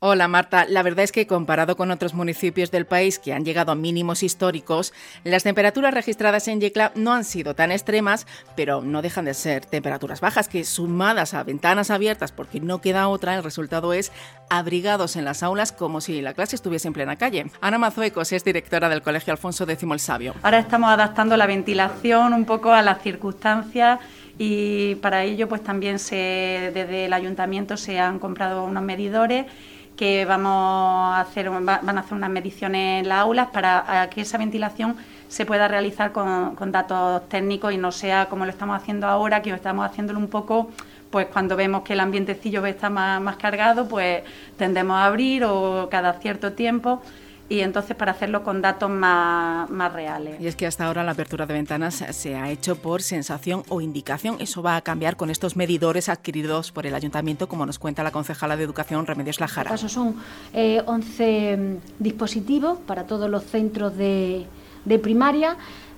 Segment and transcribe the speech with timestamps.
[0.00, 3.72] Hola Marta, la verdad es que comparado con otros municipios del país que han llegado
[3.72, 4.92] a mínimos históricos,
[5.24, 8.24] las temperaturas registradas en Yecla no han sido tan extremas,
[8.54, 13.08] pero no dejan de ser temperaturas bajas que sumadas a ventanas abiertas porque no queda
[13.08, 14.12] otra, el resultado es
[14.48, 17.46] abrigados en las aulas como si la clase estuviese en plena calle.
[17.60, 20.34] Ana Mazuecos es directora del Colegio Alfonso X el Sabio.
[20.44, 23.98] Ahora estamos adaptando la ventilación un poco a las circunstancias
[24.38, 29.46] y para ello pues también se, desde el ayuntamiento se han comprado unos medidores
[29.98, 34.38] que vamos a hacer, van a hacer unas mediciones en las aulas para que esa
[34.38, 34.96] ventilación
[35.26, 39.50] se pueda realizar con, datos técnicos y no sea como lo estamos haciendo ahora, que
[39.50, 40.70] estamos haciéndolo un poco,
[41.10, 44.22] pues cuando vemos que el ambientecillo está más, más cargado, pues
[44.56, 47.02] tendemos a abrir o cada cierto tiempo
[47.48, 50.40] y entonces para hacerlo con datos más, más, reales.
[50.40, 53.80] Y es que hasta ahora la apertura de ventanas se ha hecho por sensación o
[53.80, 54.36] indicación.
[54.38, 58.10] Eso va a cambiar con estos medidores adquiridos por el ayuntamiento, como nos cuenta la
[58.10, 59.74] concejala de Educación Remedios Lajara.
[59.74, 60.16] Este caso son
[60.52, 64.46] 11 eh, mm, dispositivos para todos los centros de,
[64.84, 65.56] de primaria,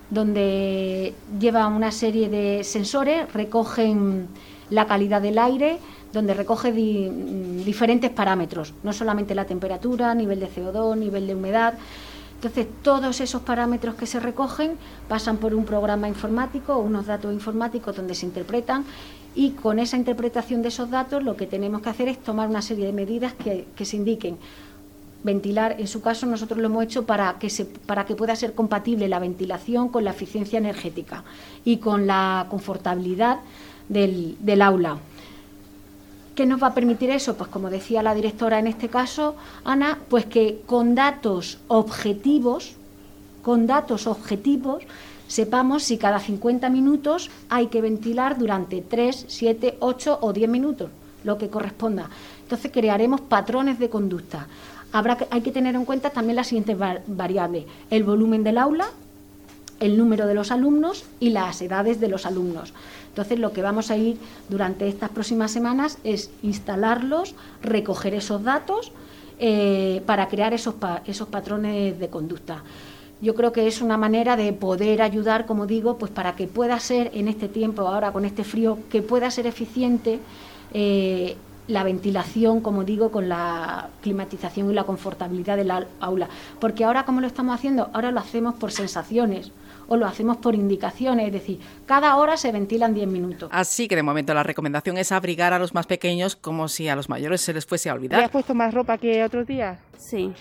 [0.08, 4.28] donde lleva una serie de sensores, recogen
[4.70, 5.78] la calidad del aire,
[6.12, 11.74] donde recoge diferentes parámetros, no solamente la temperatura, nivel de CO2, nivel de humedad.
[12.36, 14.72] Entonces, todos esos parámetros que se recogen
[15.08, 18.84] pasan por un programa informático, unos datos informáticos donde se interpretan
[19.34, 22.62] y con esa interpretación de esos datos lo que tenemos que hacer es tomar una
[22.62, 24.38] serie de medidas que, que se indiquen.
[25.22, 28.54] Ventilar, en su caso, nosotros lo hemos hecho para que, se, para que pueda ser
[28.54, 31.24] compatible la ventilación con la eficiencia energética
[31.62, 33.41] y con la confortabilidad
[33.91, 34.98] del, aula.
[36.34, 37.36] ¿Qué nos va a permitir eso?
[37.36, 42.77] Pues como decía la directora en este caso, Ana, pues que con datos objetivos,
[43.42, 44.84] con datos objetivos,
[45.27, 50.91] sepamos si cada 50 minutos hay que ventilar durante 3, 7, 8 o 10 minutos,
[51.25, 52.08] lo que corresponda.
[52.42, 54.47] Entonces crearemos patrones de conducta.
[54.92, 58.86] Habrá que, hay que tener en cuenta también las siguientes variables: el volumen del aula,
[59.80, 62.72] el número de los alumnos y las edades de los alumnos.
[63.08, 64.18] Entonces, lo que vamos a ir
[64.48, 68.92] durante estas próximas semanas es instalarlos, recoger esos datos
[69.38, 70.74] eh, para crear esos,
[71.06, 72.62] esos patrones de conducta.
[73.22, 76.78] Yo creo que es una manera de poder ayudar, como digo, pues para que pueda
[76.78, 80.20] ser en este tiempo, ahora con este frío, que pueda ser eficiente
[80.72, 81.36] eh,
[81.70, 86.28] la ventilación, como digo, con la climatización y la confortabilidad del aula.
[86.58, 87.91] Porque ahora, como lo estamos haciendo?
[87.92, 89.53] Ahora lo hacemos por sensaciones
[89.88, 93.50] o lo hacemos por indicaciones, es decir, cada hora se ventilan 10 minutos.
[93.53, 96.94] Así que de momento la recomendación es abrigar a los más pequeños como si a
[96.94, 98.22] los mayores se les fuese a olvidar.
[98.22, 99.81] has puesto más ropa que otros días?
[99.98, 100.32] Sí.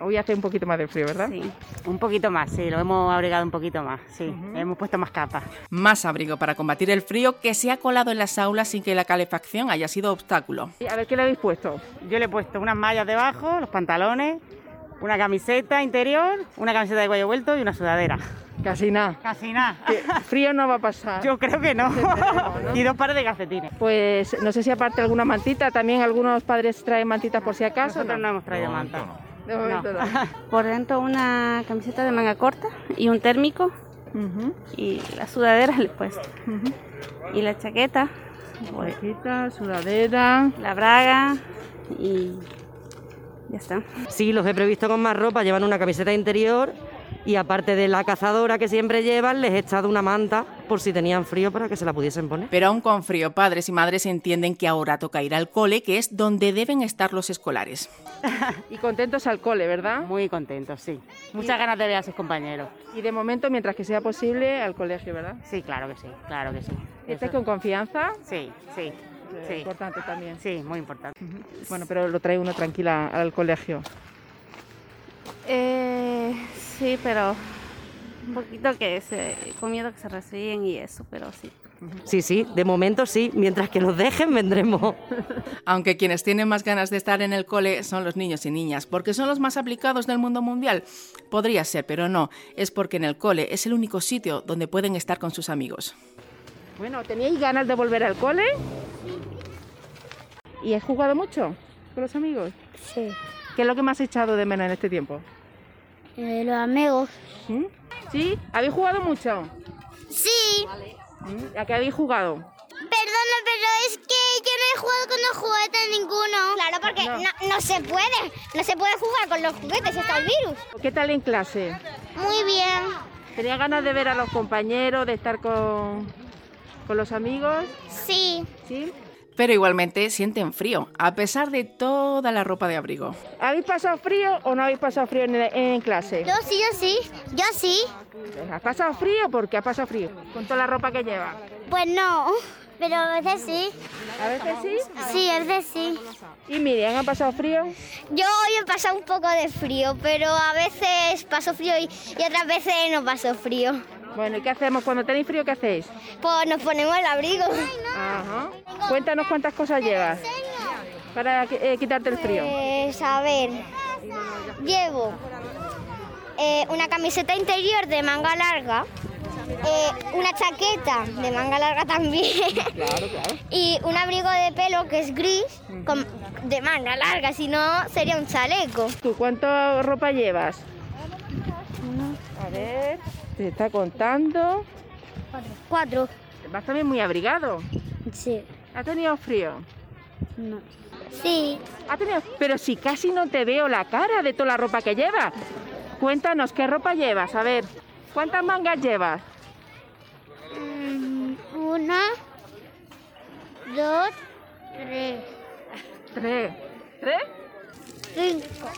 [0.00, 1.28] Hoy hace un poquito más de frío, ¿verdad?
[1.30, 1.40] Sí,
[1.86, 5.44] un poquito más, sí, lo hemos abrigado un poquito más, sí, hemos puesto más capas.
[5.70, 8.96] Más abrigo para combatir el frío que se ha colado en las aulas sin que
[8.96, 10.43] la calefacción haya sido obstáculo.
[10.90, 11.80] A ver, ¿qué le habéis puesto?
[12.08, 14.40] Yo le he puesto unas mallas debajo, los pantalones,
[15.00, 18.18] una camiseta interior, una camiseta de cuello vuelto y una sudadera.
[18.62, 19.16] Casi nada.
[19.22, 19.76] Casi nada.
[20.26, 21.22] Frío no va a pasar.
[21.22, 21.92] Yo creo que no.
[22.74, 23.72] y dos pares de calcetines.
[23.78, 27.98] Pues no sé si aparte alguna mantita, también algunos padres traen mantitas por si acaso.
[27.98, 29.04] Nosotros no, hemos traído manta.
[29.46, 30.00] De momento no.
[30.50, 33.70] Por dentro una camiseta de manga corta y un térmico.
[34.76, 36.26] Y la sudadera le he puesto.
[37.34, 38.08] Y la chaqueta.
[38.64, 40.50] Chaqueta, sudadera.
[40.60, 41.36] La braga
[41.98, 42.32] y
[43.50, 43.82] ya está.
[44.08, 45.42] Sí, los he previsto con más ropa.
[45.42, 46.72] Llevan una camiseta interior
[47.26, 50.92] y aparte de la cazadora que siempre llevan, les he echado una manta por si
[50.92, 52.48] tenían frío para que se la pudiesen poner.
[52.50, 55.98] Pero aún con frío, padres y madres entienden que ahora toca ir al cole, que
[55.98, 57.88] es donde deben estar los escolares.
[58.70, 60.02] y contentos al cole, ¿verdad?
[60.02, 61.00] Muy contentos, sí.
[61.32, 62.68] Muchas ganas de ver a sus compañeros.
[62.94, 65.36] Y de momento, mientras que sea posible, al colegio, ¿verdad?
[65.44, 66.72] Sí, claro que sí, claro que sí.
[67.06, 68.12] ¿Estás con confianza?
[68.24, 68.92] Sí, sí.
[69.48, 69.54] Sí.
[69.54, 70.36] Importante también.
[70.38, 71.18] Sí, muy importante.
[71.68, 73.82] Bueno, pero lo trae uno tranquila al colegio.
[75.48, 76.13] Eh,
[76.78, 77.34] sí, pero
[78.26, 81.50] un poquito que se, con miedo que se reciben y eso, pero sí.
[82.04, 84.94] Sí, sí, de momento sí, mientras que nos dejen vendremos.
[85.66, 88.86] Aunque quienes tienen más ganas de estar en el cole son los niños y niñas,
[88.86, 90.84] porque son los más aplicados del mundo mundial.
[91.30, 94.96] Podría ser, pero no, es porque en el cole es el único sitio donde pueden
[94.96, 95.94] estar con sus amigos.
[96.78, 98.44] Bueno, ¿teníais ganas de volver al cole?
[100.62, 101.54] ¿Y has jugado mucho
[101.94, 102.52] con los amigos?
[102.94, 103.08] Sí.
[103.54, 105.20] ¿Qué es lo que más has echado de menos en este tiempo?
[106.16, 107.08] Eh, los amigos.
[107.48, 107.64] ¿Mm?
[108.12, 108.38] ¿Sí?
[108.52, 109.48] ¿Habéis jugado mucho?
[110.10, 110.66] Sí.
[111.20, 111.58] ¿Mm?
[111.58, 112.36] ¿A qué habéis jugado?
[112.68, 116.54] Perdona, pero es que yo no he jugado con los juguetes ninguno.
[116.54, 117.48] Claro, porque no.
[117.48, 118.32] No, se puede.
[118.54, 120.58] No se puede jugar con los juguetes, está el virus.
[120.82, 121.76] ¿Qué tal en clase?
[122.16, 122.94] Muy bien.
[123.34, 126.06] ¿Tenía ganas de ver a los compañeros, de estar con,
[126.86, 127.64] con los amigos?
[127.88, 128.44] Sí.
[128.68, 128.92] ¿Sí?
[129.36, 133.14] Pero igualmente sienten frío, a pesar de toda la ropa de abrigo.
[133.40, 136.24] ¿Habéis pasado frío o no habéis pasado frío en, clase?
[136.26, 136.98] Yo sí, yo sí,
[137.32, 137.80] yo sí.
[138.50, 139.28] ¿Has pasado frío?
[139.30, 140.10] ¿Por qué has pasado frío?
[140.32, 141.34] Con toda la ropa que lleva.
[141.68, 142.30] Pues no,
[142.78, 143.70] pero a veces sí.
[144.22, 144.78] ¿A veces sí?
[145.12, 145.98] Sí, a veces sí.
[146.48, 147.64] ¿Y Miriam ha pasado frío?
[148.10, 152.22] Yo hoy he pasado un poco de frío, pero a veces paso frío y, y
[152.22, 153.72] otras veces no paso frío.
[154.16, 155.44] Bueno, ¿y qué hacemos cuando tenéis frío?
[155.44, 155.86] ¿Qué hacéis?
[156.20, 157.44] Pues nos ponemos el abrigo.
[157.96, 158.50] Ajá.
[158.88, 160.18] Cuéntanos cuántas cosas llevas
[161.14, 162.44] para eh, quitarte el frío.
[162.44, 163.50] Pues a ver,
[164.64, 165.12] llevo
[166.38, 168.84] eh, una camiseta interior de manga larga,
[169.48, 173.38] eh, una chaqueta de manga larga también claro, claro.
[173.50, 175.44] y un abrigo de pelo que es gris
[176.44, 178.88] de manga larga, si no sería un chaleco.
[179.02, 180.58] ¿Tú cuánta ropa llevas?
[183.36, 184.64] Te está contando.
[185.68, 186.08] Cuatro.
[186.52, 187.60] ¿Vas también muy abrigado?
[188.12, 188.44] Sí.
[188.74, 189.54] ¿Ha tenido frío?
[190.36, 190.60] No.
[191.22, 191.58] Sí.
[191.88, 192.22] ¿Ha tenido...
[192.38, 195.32] Pero si casi no te veo la cara de toda la ropa que llevas.
[196.00, 197.34] Cuéntanos, ¿qué ropa llevas?
[197.34, 197.64] A ver,
[198.12, 199.20] ¿cuántas mangas llevas?
[200.56, 202.00] Mm, una,
[203.74, 204.10] dos,
[204.76, 205.20] tres.
[206.14, 206.52] ¿Tres?
[207.00, 207.22] ¿Tres?
[208.14, 208.70] Cinco.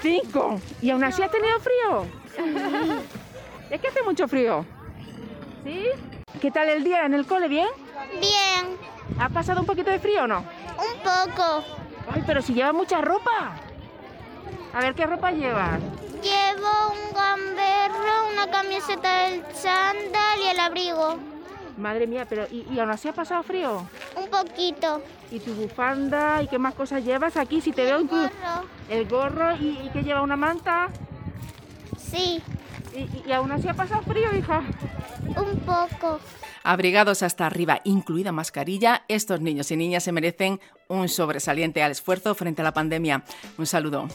[0.00, 0.60] ¿Cinco?
[0.80, 2.06] ¿Y aún así has tenido frío?
[3.70, 4.64] Es que hace mucho frío.
[5.64, 5.86] ¿Sí?
[6.40, 7.48] ¿Qué tal el día en el cole?
[7.48, 7.68] ¿Bien?
[8.20, 8.76] Bien.
[9.18, 10.38] ¿Ha pasado un poquito de frío o no?
[10.38, 11.64] Un poco.
[12.12, 13.56] Ay, pero si lleva mucha ropa.
[14.74, 15.80] A ver, ¿qué ropa llevas?
[16.22, 21.16] Llevo un gamberro, una camiseta del chándal y el abrigo.
[21.76, 23.86] Madre mía, pero ¿y, aún así ha pasado frío?
[24.16, 25.02] Un poquito.
[25.30, 26.42] ¿Y tu bufanda?
[26.42, 27.60] ¿Y qué más cosas llevas aquí?
[27.60, 28.30] Si te veo el gorro.
[28.88, 30.88] El gorro y, y que lleva una manta.
[31.98, 32.42] Sí.
[33.26, 34.62] ¿Y, aún así ha pasado frío, hija?
[35.36, 36.20] Un poco.
[36.62, 42.34] Abrigados hasta arriba, incluida mascarilla, estos niños y niñas se merecen un sobresaliente al esfuerzo
[42.34, 43.24] frente a la pandemia.
[43.58, 44.08] Un saludo.